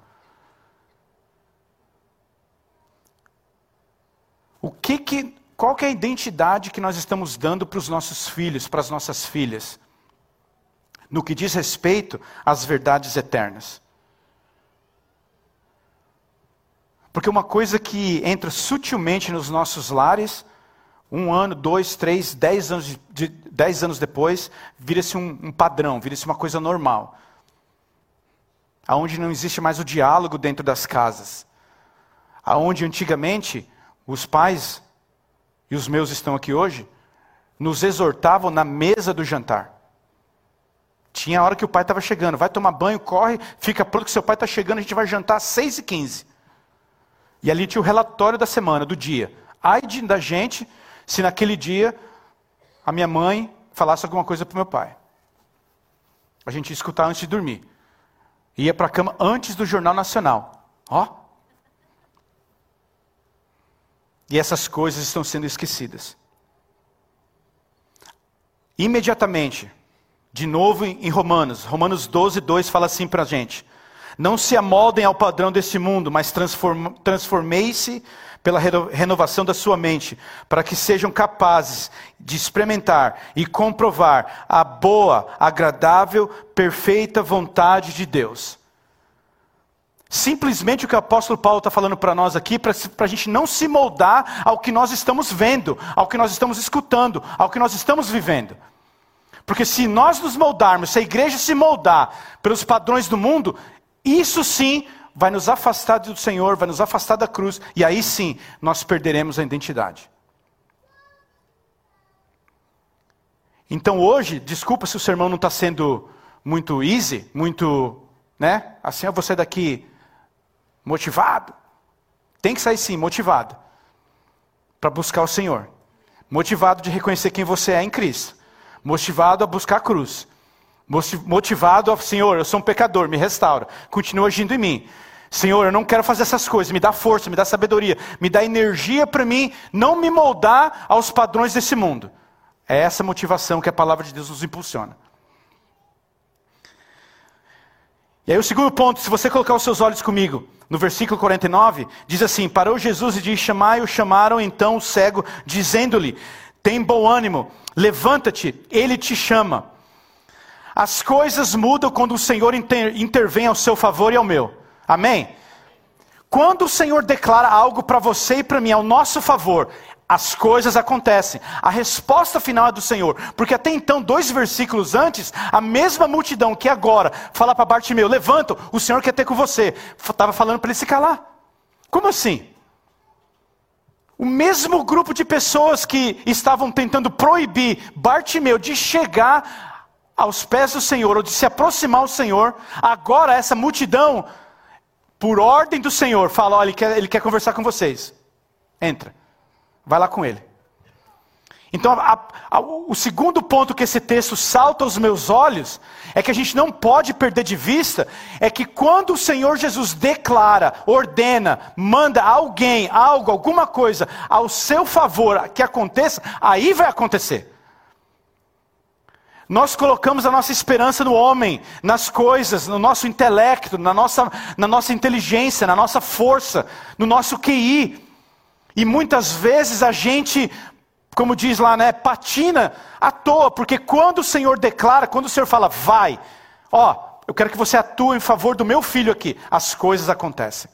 [4.60, 8.28] O que que, qual que é a identidade que nós estamos dando para os nossos
[8.28, 9.78] filhos, para as nossas filhas?
[11.08, 13.80] No que diz respeito às verdades eternas.
[17.12, 20.44] Porque uma coisa que entra sutilmente nos nossos lares,
[21.10, 26.26] um ano, dois, três, dez anos, de, dez anos depois, vira-se um, um padrão, vira-se
[26.26, 27.18] uma coisa normal.
[28.86, 31.46] Aonde não existe mais o diálogo dentro das casas.
[32.44, 33.68] Aonde antigamente
[34.06, 34.82] os pais,
[35.70, 36.88] e os meus estão aqui hoje,
[37.58, 39.74] nos exortavam na mesa do jantar.
[41.12, 44.10] Tinha a hora que o pai estava chegando, vai tomar banho, corre, fica pronto que
[44.10, 45.78] seu pai está chegando, a gente vai jantar às seis
[47.42, 49.32] e ali tinha o relatório da semana, do dia.
[49.62, 50.68] Ai de, da gente
[51.06, 51.98] se naquele dia
[52.84, 54.96] a minha mãe falasse alguma coisa para o meu pai.
[56.44, 57.62] A gente ia escutar antes de dormir.
[58.56, 60.68] Ia para a cama antes do Jornal Nacional.
[60.88, 61.06] Ó.
[64.30, 66.16] E essas coisas estão sendo esquecidas.
[68.76, 69.70] Imediatamente,
[70.32, 73.64] de novo em Romanos, Romanos 12, 2 fala assim para a gente:
[74.18, 76.34] Não se amoldem ao padrão deste mundo, mas
[77.04, 78.02] transformei-se
[78.42, 85.28] pela renovação da sua mente, para que sejam capazes de experimentar e comprovar a boa,
[85.38, 88.58] agradável, perfeita vontade de Deus.
[90.08, 93.46] Simplesmente o que o apóstolo Paulo está falando para nós aqui, para a gente não
[93.46, 97.74] se moldar ao que nós estamos vendo, ao que nós estamos escutando, ao que nós
[97.74, 98.56] estamos vivendo.
[99.44, 102.10] Porque se nós nos moldarmos, se a igreja se moldar
[102.42, 103.54] pelos padrões do mundo,
[104.12, 108.38] isso sim vai nos afastar do Senhor, vai nos afastar da cruz, e aí sim
[108.62, 110.08] nós perderemos a identidade.
[113.68, 116.08] Então hoje, desculpa se o sermão não está sendo
[116.44, 118.00] muito easy, muito,
[118.38, 118.76] né?
[118.82, 119.86] Assim, vou sair daqui
[120.84, 121.52] motivado.
[122.40, 123.56] Tem que sair sim, motivado.
[124.80, 125.68] Para buscar o Senhor.
[126.30, 128.36] Motivado de reconhecer quem você é em Cristo.
[128.82, 130.26] Motivado a buscar a cruz.
[130.88, 133.68] Motivado a, Senhor, eu sou um pecador, me restaura.
[133.90, 134.88] Continua agindo em mim.
[135.30, 136.72] Senhor, eu não quero fazer essas coisas.
[136.72, 141.10] Me dá força, me dá sabedoria, me dá energia para mim não me moldar aos
[141.10, 142.10] padrões desse mundo.
[142.66, 144.96] É essa motivação que a palavra de Deus nos impulsiona.
[148.26, 151.86] E aí o segundo ponto, se você colocar os seus olhos comigo, no versículo 49,
[152.06, 156.16] diz assim: Parou Jesus e disse: Chamai-o, chamaram então o cego, dizendo-lhe:
[156.62, 159.77] Tem bom ânimo, levanta-te, ele te chama.
[160.78, 164.54] As coisas mudam quando o Senhor inter, intervém ao seu favor e ao meu.
[164.86, 165.34] Amém?
[166.30, 169.70] Quando o Senhor declara algo para você e para mim ao nosso favor,
[170.08, 171.40] as coisas acontecem.
[171.60, 173.16] A resposta final é do Senhor.
[173.34, 178.56] Porque até então, dois versículos antes, a mesma multidão que agora fala para Bartimeu: levanta,
[178.70, 179.74] o Senhor quer ter com você.
[179.98, 181.24] Estava falando para ele se calar.
[181.90, 182.48] Como assim?
[184.16, 189.67] O mesmo grupo de pessoas que estavam tentando proibir Bartimeu de chegar
[190.18, 194.24] aos pés do Senhor, ou de se aproximar ao Senhor, agora essa multidão,
[195.16, 198.12] por ordem do Senhor, fala: olha, ele quer, ele quer conversar com vocês.
[198.80, 199.14] Entra.
[199.86, 200.42] Vai lá com ele.
[201.72, 202.18] Então, a,
[202.50, 205.80] a, o segundo ponto que esse texto salta aos meus olhos
[206.14, 208.08] é que a gente não pode perder de vista
[208.40, 214.86] é que quando o Senhor Jesus declara, ordena, manda alguém, algo, alguma coisa ao seu
[214.86, 217.54] favor que aconteça, aí vai acontecer.
[219.48, 224.68] Nós colocamos a nossa esperança no homem, nas coisas, no nosso intelecto, na nossa, na
[224.68, 226.66] nossa inteligência, na nossa força,
[226.98, 228.06] no nosso QI.
[228.76, 230.50] E muitas vezes a gente,
[231.14, 235.46] como diz lá, né, patina à toa, porque quando o Senhor declara, quando o Senhor
[235.46, 236.20] fala, vai,
[236.70, 240.70] ó, eu quero que você atue em favor do meu filho aqui, as coisas acontecem.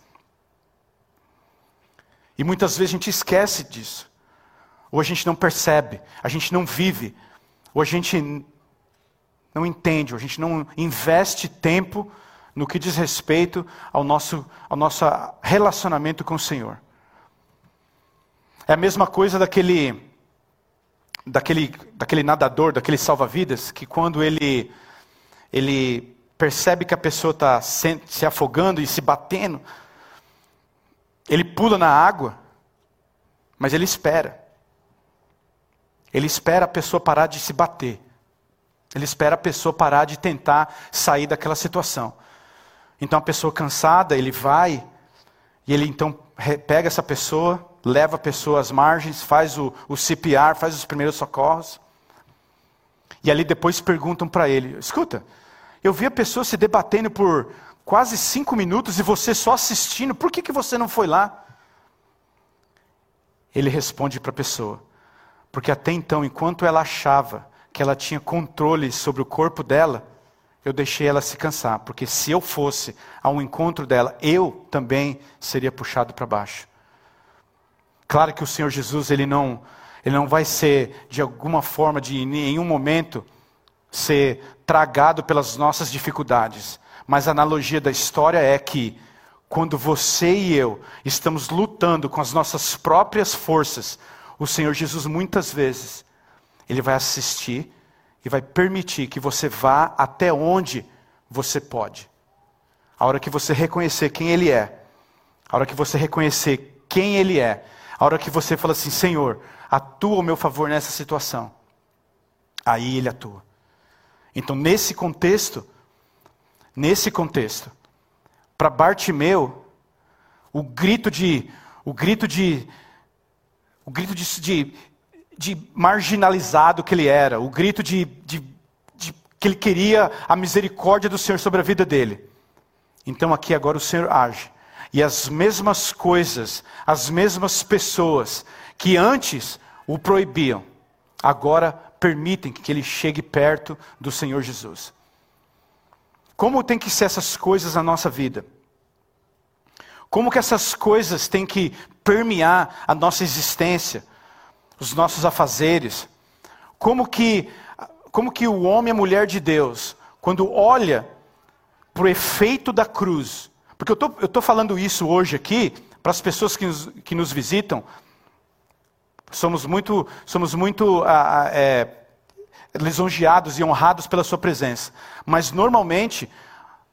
[2.37, 4.11] E muitas vezes a gente esquece disso.
[4.91, 7.15] Ou a gente não percebe, a gente não vive,
[7.73, 8.45] ou a gente
[9.55, 12.11] não entende, a gente não investe tempo
[12.55, 15.05] no que diz respeito ao nosso, ao nosso
[15.43, 16.81] relacionamento com o Senhor.
[18.67, 20.11] É a mesma coisa daquele,
[21.27, 24.73] daquele, daquele nadador, daquele salva-vidas, que quando ele,
[25.53, 29.61] ele percebe que a pessoa está se, se afogando e se batendo,
[31.29, 32.39] ele pula na água,
[33.59, 34.43] mas ele espera.
[36.13, 38.01] Ele espera a pessoa parar de se bater.
[38.95, 42.15] Ele espera a pessoa parar de tentar sair daquela situação.
[43.01, 44.85] Então a pessoa cansada, ele vai
[45.67, 46.17] e ele então
[46.67, 51.17] pega essa pessoa, leva a pessoa às margens, faz o, o CPR, faz os primeiros
[51.17, 51.81] socorros.
[53.23, 55.25] E ali depois perguntam para ele: escuta,
[55.83, 57.51] eu vi a pessoa se debatendo por
[57.85, 61.45] quase cinco minutos e você só assistindo, por que, que você não foi lá?
[63.55, 64.83] Ele responde para a pessoa:
[65.51, 70.07] porque até então, enquanto ela achava que ela tinha controle sobre o corpo dela,
[70.65, 75.73] eu deixei ela se cansar, porque se eu fosse ao encontro dela, eu também seria
[75.73, 76.69] puxado para baixo.
[78.07, 79.61] Claro que o Senhor Jesus, ele não,
[80.05, 83.27] ele não vai ser, de alguma forma, de em nenhum momento,
[83.91, 86.79] ser tragado pelas nossas dificuldades.
[87.09, 88.97] Mas a analogia da história é que,
[89.49, 93.99] quando você e eu estamos lutando com as nossas próprias forças,
[94.39, 96.05] o Senhor Jesus muitas vezes,
[96.69, 97.71] ele vai assistir
[98.25, 100.85] e vai permitir que você vá até onde
[101.31, 102.09] você pode.
[102.99, 104.83] A hora que você reconhecer quem Ele é,
[105.49, 107.65] a hora que você reconhecer quem Ele é,
[107.99, 111.53] a hora que você fala assim: Senhor, atua ao meu favor nessa situação,
[112.65, 113.45] aí Ele atua.
[114.35, 115.67] Então, nesse contexto,
[116.75, 117.71] nesse contexto,
[118.57, 119.67] para Bartimeu,
[120.53, 121.51] o grito de,
[121.85, 122.67] o grito de,
[123.85, 124.77] o grito de, de
[125.37, 128.43] de marginalizado que ele era, o grito de, de,
[128.95, 132.29] de, que ele queria a misericórdia do Senhor sobre a vida dele.
[133.07, 134.51] Então aqui agora o Senhor age.
[134.93, 138.45] E as mesmas coisas, as mesmas pessoas
[138.79, 140.65] que antes o proibiam,
[141.23, 144.93] agora permitem que ele chegue perto do Senhor Jesus.
[146.37, 148.45] Como tem que ser essas coisas na nossa vida?
[150.11, 151.73] Como que essas coisas têm que
[152.05, 154.05] permear a nossa existência,
[154.79, 156.09] os nossos afazeres.
[156.79, 157.49] Como que,
[158.11, 161.09] como que o homem e a mulher de Deus, quando olha
[161.93, 165.71] para o efeito da cruz, porque eu tô, estou falando isso hoje aqui,
[166.03, 167.83] para as pessoas que nos, que nos visitam,
[169.31, 171.89] somos muito, somos muito é,
[172.75, 174.93] lisonjeados e honrados pela sua presença.
[175.25, 176.31] Mas normalmente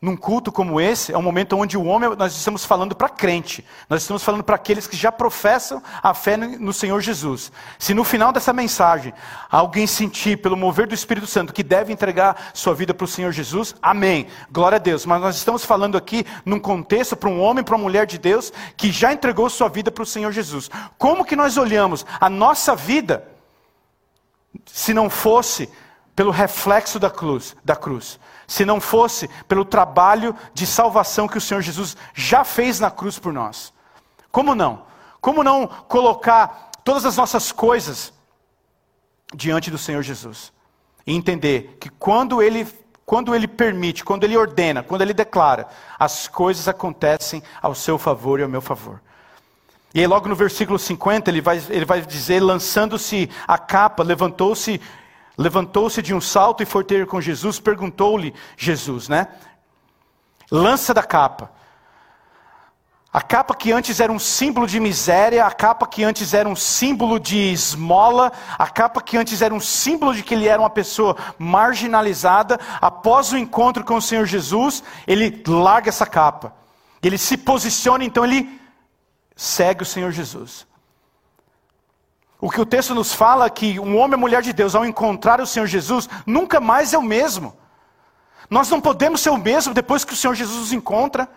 [0.02, 3.64] num culto como esse, é um momento onde o homem, nós estamos falando para crente,
[3.88, 7.52] nós estamos falando para aqueles que já professam a fé no Senhor Jesus.
[7.78, 9.14] Se no final dessa mensagem
[9.48, 13.32] alguém sentir, pelo mover do Espírito Santo, que deve entregar sua vida para o Senhor
[13.32, 15.06] Jesus, amém, glória a Deus.
[15.06, 18.52] Mas nós estamos falando aqui num contexto para um homem, para uma mulher de Deus,
[18.76, 20.68] que já entregou sua vida para o Senhor Jesus.
[20.98, 23.28] Como que nós olhamos a nossa vida,
[24.66, 25.70] se não fosse
[26.16, 27.56] pelo reflexo da cruz?
[27.64, 28.20] Da cruz?
[28.52, 33.18] Se não fosse pelo trabalho de salvação que o Senhor Jesus já fez na cruz
[33.18, 33.72] por nós.
[34.30, 34.84] Como não?
[35.22, 38.12] Como não colocar todas as nossas coisas
[39.34, 40.52] diante do Senhor Jesus?
[41.08, 42.68] E entender que quando Ele,
[43.06, 48.38] quando Ele permite, quando Ele ordena, quando Ele declara, as coisas acontecem ao seu favor
[48.42, 49.00] e ao meu favor.
[49.94, 54.82] E aí, logo no versículo 50, ele vai, ele vai dizer: lançando-se a capa, levantou-se
[55.38, 59.28] levantou-se de um salto e foi ter com Jesus, perguntou-lhe Jesus, né?
[60.52, 61.52] Lança da capa.
[63.14, 66.56] A capa que antes era um símbolo de miséria, a capa que antes era um
[66.56, 70.70] símbolo de esmola, a capa que antes era um símbolo de que ele era uma
[70.70, 76.54] pessoa marginalizada, após o encontro com o Senhor Jesus, ele larga essa capa.
[77.04, 78.62] Ele se posiciona, então ele
[79.36, 80.66] segue o Senhor Jesus.
[82.42, 84.84] O que o texto nos fala é que um homem e mulher de Deus, ao
[84.84, 87.56] encontrar o Senhor Jesus, nunca mais é o mesmo.
[88.50, 91.30] Nós não podemos ser o mesmo depois que o Senhor Jesus nos encontra.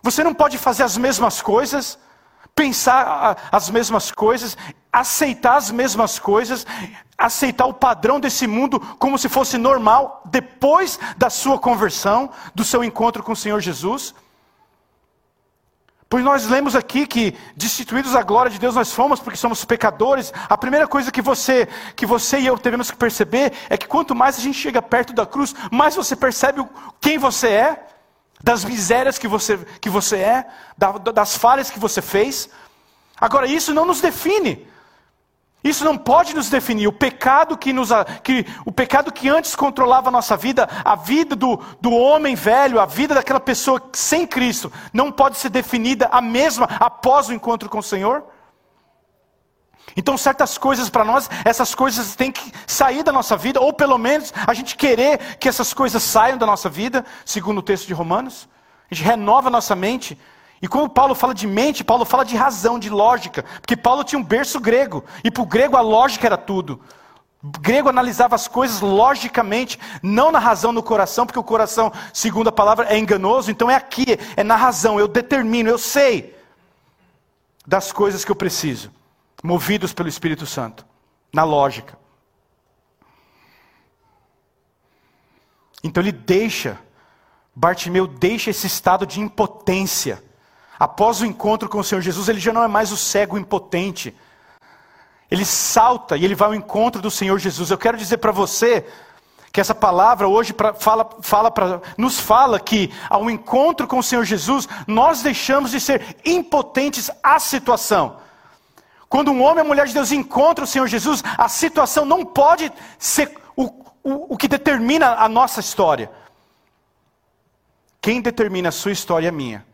[0.00, 1.98] Você não pode fazer as mesmas coisas,
[2.54, 4.56] pensar as mesmas coisas,
[4.92, 6.64] aceitar as mesmas coisas,
[7.18, 12.84] aceitar o padrão desse mundo como se fosse normal depois da sua conversão, do seu
[12.84, 14.14] encontro com o Senhor Jesus.
[16.10, 20.32] Pois nós lemos aqui que destituídos da glória de Deus nós fomos porque somos pecadores.
[20.48, 24.12] A primeira coisa que você, que você e eu devemos que perceber é que quanto
[24.12, 26.66] mais a gente chega perto da cruz, mais você percebe
[27.00, 27.86] quem você é,
[28.42, 30.46] das misérias que você, que você é,
[31.14, 32.50] das falhas que você fez.
[33.16, 34.66] Agora isso não nos define.
[35.62, 36.86] Isso não pode nos definir.
[36.86, 37.90] O pecado que, nos,
[38.22, 42.80] que, o pecado que antes controlava a nossa vida, a vida do, do homem velho,
[42.80, 47.68] a vida daquela pessoa sem Cristo, não pode ser definida a mesma após o encontro
[47.68, 48.24] com o Senhor.
[49.96, 53.98] Então, certas coisas para nós, essas coisas têm que sair da nossa vida, ou pelo
[53.98, 57.92] menos a gente querer que essas coisas saiam da nossa vida, segundo o texto de
[57.92, 58.48] Romanos.
[58.90, 60.18] A gente renova a nossa mente
[60.62, 64.18] e quando Paulo fala de mente, Paulo fala de razão, de lógica, porque Paulo tinha
[64.18, 66.80] um berço grego, e para o grego a lógica era tudo.
[67.42, 72.48] O grego analisava as coisas logicamente, não na razão no coração, porque o coração, segundo
[72.48, 76.38] a palavra, é enganoso, então é aqui, é na razão, eu determino, eu sei
[77.66, 78.90] das coisas que eu preciso,
[79.42, 80.84] movidos pelo Espírito Santo,
[81.32, 81.98] na lógica.
[85.82, 86.78] Então ele deixa,
[87.56, 90.22] Bartimeu deixa esse estado de impotência
[90.80, 94.16] Após o encontro com o Senhor Jesus, ele já não é mais o cego impotente.
[95.30, 97.70] Ele salta e ele vai ao encontro do Senhor Jesus.
[97.70, 98.86] Eu quero dizer para você
[99.52, 104.02] que essa palavra hoje pra, fala, fala pra, nos fala que ao encontro com o
[104.02, 108.16] Senhor Jesus, nós deixamos de ser impotentes à situação.
[109.06, 112.72] Quando um homem ou mulher de Deus encontra o Senhor Jesus, a situação não pode
[112.98, 113.64] ser o,
[114.02, 116.10] o, o que determina a nossa história.
[118.00, 119.68] Quem determina a sua história é a minha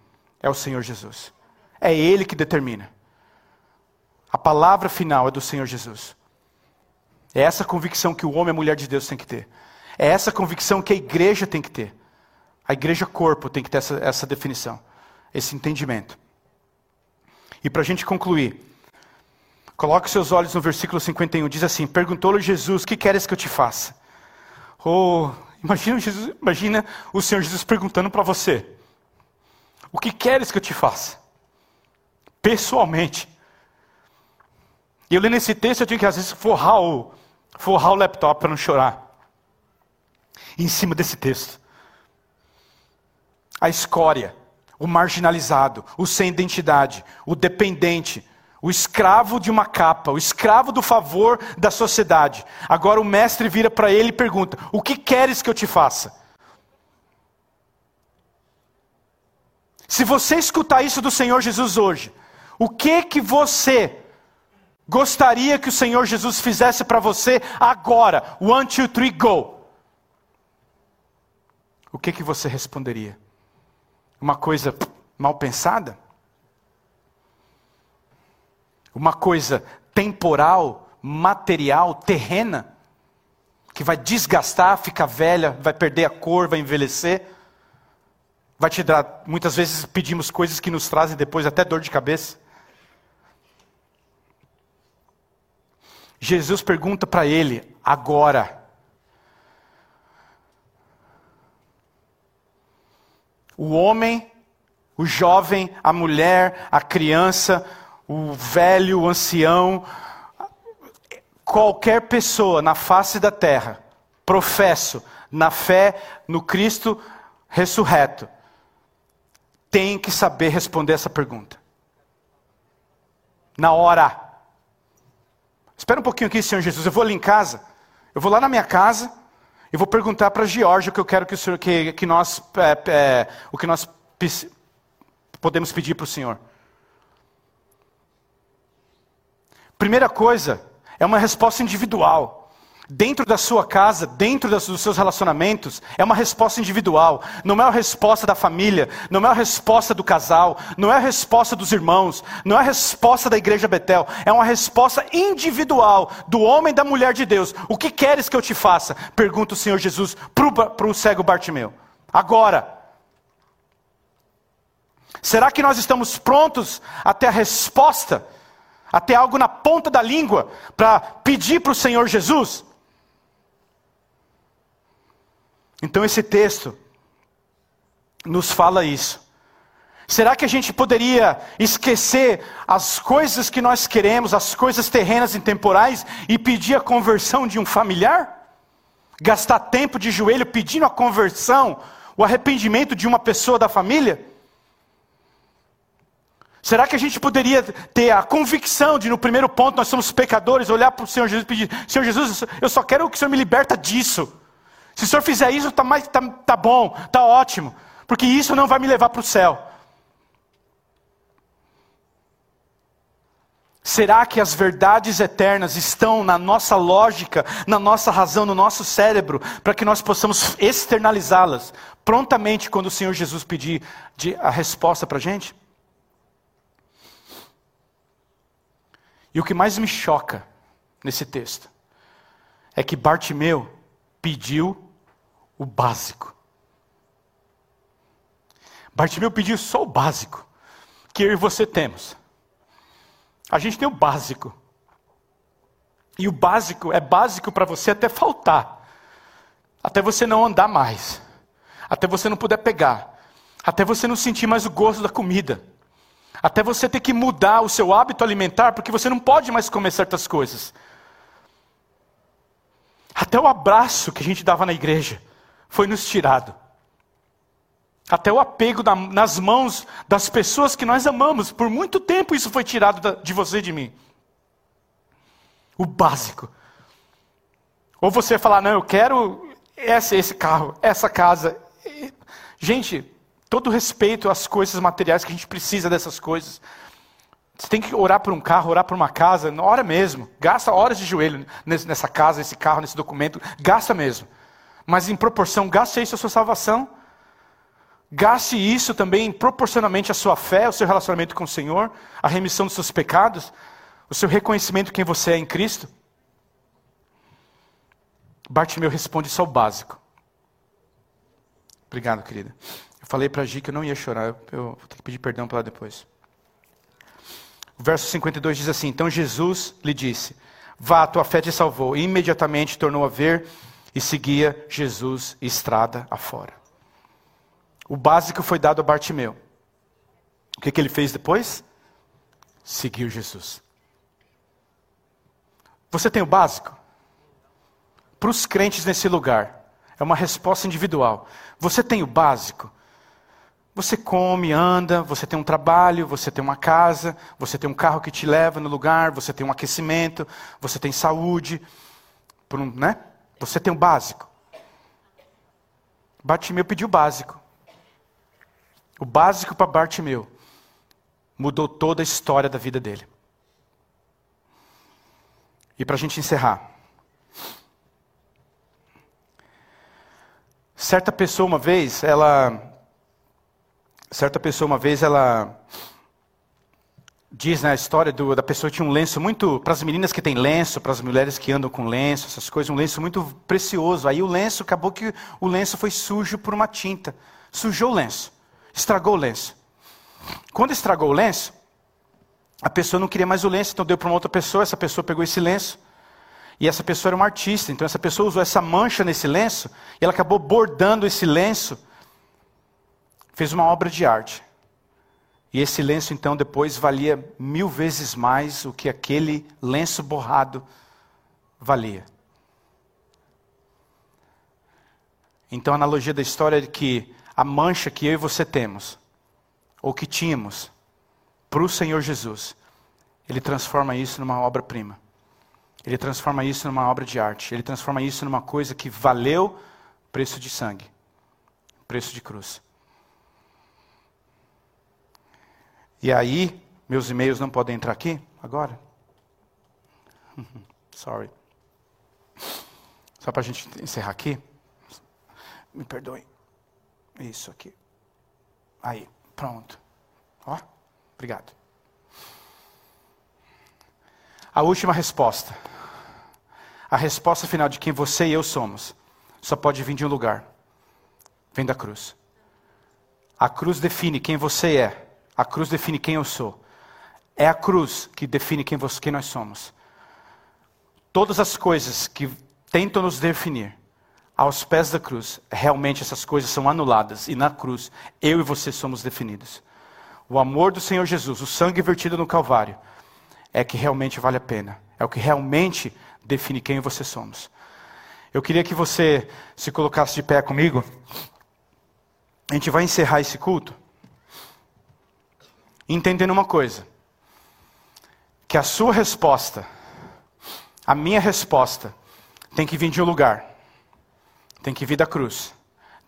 [0.46, 1.32] é o Senhor Jesus.
[1.80, 2.90] É Ele que determina.
[4.32, 6.16] A palavra final é do Senhor Jesus.
[7.34, 9.48] É essa convicção que o homem e a mulher de Deus tem que ter.
[9.98, 11.94] É essa convicção que a igreja tem que ter.
[12.66, 14.80] A igreja corpo tem que ter essa, essa definição,
[15.32, 16.18] esse entendimento.
[17.62, 18.60] E para a gente concluir,
[19.76, 23.48] coloque seus olhos no versículo 51, diz assim: Perguntou-lhe Jesus: Que queres que eu te
[23.48, 23.94] faça?
[24.84, 25.30] Oh,
[25.62, 28.75] imagina, Jesus, imagina o Senhor Jesus perguntando para você:
[29.96, 31.18] o que queres que eu te faça?
[32.42, 33.26] Pessoalmente.
[35.08, 37.14] E eu lendo esse texto, eu tinha que às vezes forrar o,
[37.58, 39.02] forrar o laptop para não chorar.
[40.58, 41.58] em cima desse texto.
[43.58, 44.36] A escória,
[44.78, 48.22] o marginalizado, o sem identidade, o dependente,
[48.60, 52.44] o escravo de uma capa, o escravo do favor da sociedade.
[52.68, 56.25] Agora o mestre vira para ele e pergunta: O que queres que eu te faça?
[59.88, 62.12] Se você escutar isso do Senhor Jesus hoje,
[62.58, 63.98] o que que você
[64.88, 68.36] gostaria que o Senhor Jesus fizesse para você agora?
[68.40, 69.56] One, two, three, go.
[71.92, 73.18] O que que você responderia?
[74.20, 74.74] Uma coisa
[75.16, 75.98] mal pensada?
[78.94, 79.62] Uma coisa
[79.94, 82.74] temporal, material, terrena?
[83.72, 87.35] Que vai desgastar, ficar velha, vai perder a cor, vai envelhecer?
[88.58, 92.38] Vai te dar, muitas vezes pedimos coisas que nos trazem depois até dor de cabeça.
[96.18, 98.64] Jesus pergunta para ele, agora.
[103.56, 104.30] O homem,
[104.96, 107.64] o jovem, a mulher, a criança,
[108.08, 109.84] o velho, o ancião,
[111.44, 113.82] qualquer pessoa na face da terra,
[114.24, 117.00] professo na fé no Cristo
[117.48, 118.28] ressurreto,
[119.76, 121.60] tem que saber responder essa pergunta.
[123.58, 124.18] Na hora.
[125.76, 126.86] Espera um pouquinho aqui, Senhor Jesus.
[126.86, 127.62] Eu vou ali em casa.
[128.14, 129.12] Eu vou lá na minha casa
[129.70, 132.42] e vou perguntar para Georgia o que eu quero que, o senhor, que, que nós,
[132.56, 133.86] é, é, o que nós
[135.42, 136.38] podemos pedir para o Senhor.
[139.76, 140.64] Primeira coisa,
[140.98, 142.35] é uma resposta individual
[142.88, 147.22] dentro da sua casa, dentro dos seus relacionamentos, é uma resposta individual.
[147.44, 151.00] Não é a resposta da família, não é a resposta do casal, não é a
[151.00, 154.06] resposta dos irmãos, não é a resposta da igreja Betel.
[154.24, 157.54] É uma resposta individual do homem e da mulher de Deus.
[157.68, 158.96] O que queres que eu te faça?
[159.16, 161.72] Pergunta o Senhor Jesus para o cego Bartimeu.
[162.12, 162.74] Agora.
[165.22, 168.24] Será que nós estamos prontos até a resposta?
[168.92, 172.65] Até algo na ponta da língua para pedir para o Senhor Jesus?
[175.86, 176.76] Então esse texto
[178.24, 179.24] nos fala isso.
[180.08, 185.40] Será que a gente poderia esquecer as coisas que nós queremos, as coisas terrenas e
[185.40, 188.50] temporais, e pedir a conversão de um familiar?
[189.22, 191.78] Gastar tempo de joelho pedindo a conversão,
[192.16, 194.20] o arrependimento de uma pessoa da família?
[196.62, 200.68] Será que a gente poderia ter a convicção de, no primeiro ponto, nós somos pecadores,
[200.68, 203.30] olhar para o Senhor Jesus e pedir: Senhor Jesus, eu só quero que o Senhor
[203.30, 204.32] me liberta disso.
[204.96, 207.76] Se o senhor fizer isso, está tá, tá bom, está ótimo,
[208.06, 209.62] porque isso não vai me levar para o céu.
[213.82, 219.38] Será que as verdades eternas estão na nossa lógica, na nossa razão, no nosso cérebro,
[219.62, 223.82] para que nós possamos externalizá-las prontamente quando o Senhor Jesus pedir
[224.40, 225.54] a resposta para a gente?
[229.34, 230.42] E o que mais me choca
[231.04, 231.70] nesse texto
[232.74, 233.70] é que Bartimeu
[234.22, 234.85] pediu
[235.58, 236.34] o básico.
[238.94, 240.46] Bartimeu pediu só o básico
[241.12, 242.16] que eu e você temos.
[243.50, 244.54] A gente tem o básico.
[246.18, 248.88] E o básico é básico para você até faltar.
[249.82, 251.20] Até você não andar mais.
[251.88, 253.18] Até você não puder pegar.
[253.62, 255.62] Até você não sentir mais o gosto da comida.
[256.42, 259.90] Até você ter que mudar o seu hábito alimentar, porque você não pode mais comer
[259.90, 260.72] certas coisas.
[263.14, 265.20] Até o abraço que a gente dava na igreja
[265.68, 266.54] foi nos tirado.
[268.08, 272.50] Até o apego na, nas mãos das pessoas que nós amamos, por muito tempo isso
[272.50, 273.92] foi tirado da, de você e de mim.
[275.76, 276.48] O básico.
[278.00, 281.56] Ou você falar, não, eu quero esse, esse carro, essa casa.
[282.58, 283.04] Gente,
[283.50, 286.60] todo respeito às coisas materiais que a gente precisa dessas coisas.
[287.58, 290.30] Você tem que orar por um carro, orar por uma casa, ora mesmo.
[290.38, 293.40] Gasta horas de joelho nessa casa, nesse carro, nesse documento.
[293.60, 294.28] Gasta mesmo
[294.86, 296.88] mas em proporção, gaste isso a sua salvação.
[298.10, 301.90] Gaste isso também proporcionalmente à sua fé, ao seu relacionamento com o Senhor,
[302.22, 303.52] a remissão dos seus pecados,
[304.08, 305.88] o seu reconhecimento de quem você é em Cristo.
[308.48, 310.00] Bartimeu responde só o básico.
[311.88, 312.54] Obrigado, querida.
[313.00, 315.18] Eu falei para a Gi que eu não ia chorar, eu vou ter que pedir
[315.18, 316.06] perdão para ela depois.
[317.78, 320.36] O verso 52 diz assim: Então Jesus lhe disse:
[320.78, 321.96] Vá, tua fé te salvou.
[321.96, 323.46] E imediatamente tornou a ver
[323.96, 326.52] e seguia Jesus estrada afora.
[327.88, 329.34] O básico foi dado a Bartimeu.
[330.58, 331.64] O que, que ele fez depois?
[332.62, 333.62] Seguiu Jesus.
[335.90, 336.76] Você tem o básico?
[338.20, 339.64] Para os crentes nesse lugar,
[339.98, 341.26] é uma resposta individual.
[341.58, 342.70] Você tem o básico?
[343.74, 348.02] Você come, anda, você tem um trabalho, você tem uma casa, você tem um carro
[348.02, 350.28] que te leva no lugar, você tem um aquecimento,
[350.60, 351.62] você tem saúde,
[352.46, 352.98] por um, né?
[353.38, 354.28] Você tem o básico.
[356.22, 357.40] Bartimeu pediu o básico.
[358.98, 360.26] O básico para Bartimeu
[361.38, 363.06] mudou toda a história da vida dele.
[365.78, 366.70] E para a gente encerrar.
[370.74, 372.72] Certa pessoa uma vez, ela.
[374.10, 375.60] Certa pessoa uma vez, ela.
[377.38, 379.60] Diz na história do, da pessoa que tinha um lenço muito.
[379.60, 382.70] Para as meninas que têm lenço, para as mulheres que andam com lenço, essas coisas,
[382.70, 384.08] um lenço muito precioso.
[384.08, 387.14] Aí o lenço, acabou que o lenço foi sujo por uma tinta.
[387.52, 388.32] Sujou o lenço.
[388.72, 389.54] Estragou o lenço.
[390.50, 391.52] Quando estragou o lenço,
[392.62, 395.04] a pessoa não queria mais o lenço, então deu para uma outra pessoa, essa pessoa
[395.04, 395.78] pegou esse lenço.
[396.58, 399.68] E essa pessoa era uma artista, então essa pessoa usou essa mancha nesse lenço,
[400.00, 401.78] e ela acabou bordando esse lenço,
[403.34, 404.45] fez uma obra de arte.
[405.52, 410.62] E esse lenço, então, depois valia mil vezes mais o que aquele lenço borrado
[411.58, 412.04] valia.
[415.50, 418.98] Então, a analogia da história é que a mancha que eu e você temos,
[419.80, 420.70] ou que tínhamos,
[421.48, 422.56] para o Senhor Jesus,
[423.28, 424.98] Ele transforma isso numa obra-prima.
[425.86, 427.54] Ele transforma isso numa obra de arte.
[427.54, 429.56] Ele transforma isso numa coisa que valeu
[430.10, 430.84] preço de sangue,
[431.86, 432.60] preço de cruz.
[436.02, 438.78] E aí, meus e-mails não podem entrar aqui agora?
[440.94, 441.30] Sorry.
[443.18, 444.38] Só para a gente encerrar aqui.
[445.74, 446.26] Me perdoe.
[447.18, 447.74] Isso aqui.
[448.82, 449.80] Aí, pronto.
[450.46, 450.58] Ó,
[451.14, 451.52] obrigado.
[454.54, 455.56] A última resposta.
[456.88, 458.94] A resposta final de quem você e eu somos
[459.40, 460.44] só pode vir de um lugar.
[461.52, 462.16] Vem da cruz.
[463.38, 465.05] A cruz define quem você é.
[465.36, 466.62] A cruz define quem eu sou.
[467.36, 469.74] É a cruz que define quem, você, quem nós somos.
[471.12, 472.30] Todas as coisas que
[472.70, 473.76] tentam nos definir
[474.34, 477.28] aos pés da cruz, realmente essas coisas são anuladas.
[477.28, 479.62] E na cruz, eu e você somos definidos.
[480.28, 482.76] O amor do Senhor Jesus, o sangue vertido no Calvário,
[483.52, 484.80] é que realmente vale a pena.
[484.98, 487.50] É o que realmente define quem você somos.
[488.32, 490.82] Eu queria que você se colocasse de pé comigo.
[492.50, 493.74] A gente vai encerrar esse culto
[495.88, 496.86] entendendo uma coisa:
[498.46, 499.66] que a sua resposta,
[500.86, 501.94] a minha resposta,
[502.54, 503.56] tem que vir de um lugar
[504.66, 505.54] tem que vir da cruz.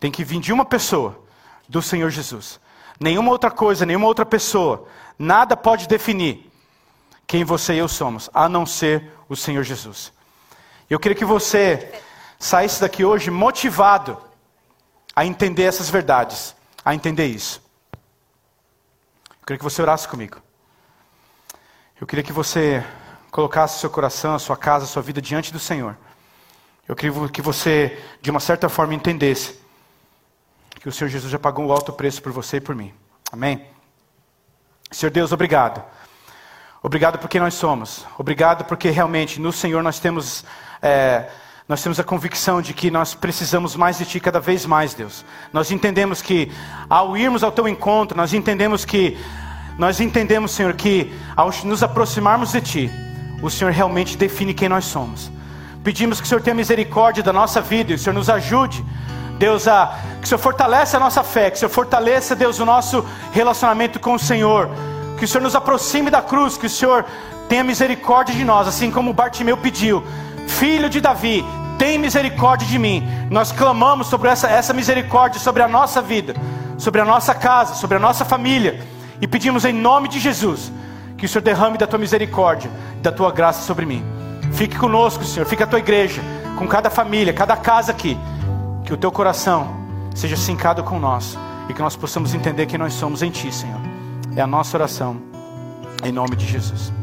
[0.01, 1.23] Tem que vir de uma pessoa,
[1.69, 2.59] do Senhor Jesus.
[2.99, 4.85] Nenhuma outra coisa, nenhuma outra pessoa,
[5.17, 6.51] nada pode definir
[7.25, 10.11] quem você e eu somos, a não ser o Senhor Jesus.
[10.89, 12.01] Eu queria que você
[12.37, 14.17] saísse daqui hoje motivado
[15.15, 16.53] a entender essas verdades,
[16.83, 17.61] a entender isso.
[19.49, 20.37] Queria que você orasse comigo.
[21.99, 22.85] Eu queria que você
[23.31, 25.97] colocasse seu coração, a sua casa, a sua vida diante do Senhor.
[26.87, 29.59] Eu queria que você, de uma certa forma, entendesse
[30.79, 32.93] que o Senhor Jesus já pagou um alto preço por você e por mim.
[33.31, 33.65] Amém?
[34.91, 35.83] Senhor Deus, obrigado.
[36.83, 38.05] Obrigado por quem nós somos.
[38.19, 40.45] Obrigado porque realmente no Senhor nós temos,
[40.79, 41.27] é,
[41.69, 45.23] nós temos a convicção de que nós precisamos mais de Ti cada vez mais, Deus.
[45.53, 46.51] Nós entendemos que
[46.89, 49.15] ao irmos ao Teu encontro, nós entendemos que,
[49.77, 52.91] nós entendemos, Senhor, que ao nos aproximarmos de Ti,
[53.39, 55.31] o Senhor realmente define quem nós somos.
[55.83, 58.83] Pedimos que o Senhor tenha misericórdia da nossa vida e o Senhor nos ajude,
[59.37, 62.65] Deus, a, que o Senhor fortaleça a nossa fé, que o Senhor fortaleça, Deus, o
[62.65, 64.71] nosso relacionamento com o Senhor,
[65.19, 67.05] que o Senhor nos aproxime da cruz, que o Senhor
[67.47, 70.03] tenha misericórdia de nós, assim como Bartimeu pediu,
[70.47, 71.45] filho de Davi,
[71.79, 73.07] tem misericórdia de mim.
[73.31, 76.35] Nós clamamos sobre essa, essa misericórdia sobre a nossa vida,
[76.77, 78.85] sobre a nossa casa, sobre a nossa família,
[79.21, 80.71] e pedimos em nome de Jesus
[81.17, 82.69] que o Senhor derrame da tua misericórdia,
[83.01, 84.03] da tua graça sobre mim.
[84.53, 85.45] Fique conosco, Senhor.
[85.45, 86.21] Fique a tua igreja,
[86.57, 88.17] com cada família, cada casa aqui.
[88.85, 89.75] Que o teu coração
[90.15, 91.37] seja sincado com nós
[91.69, 93.79] e que nós possamos entender que nós somos em Ti, Senhor.
[94.35, 95.17] É a nossa oração,
[96.03, 96.98] em nome de Jesus.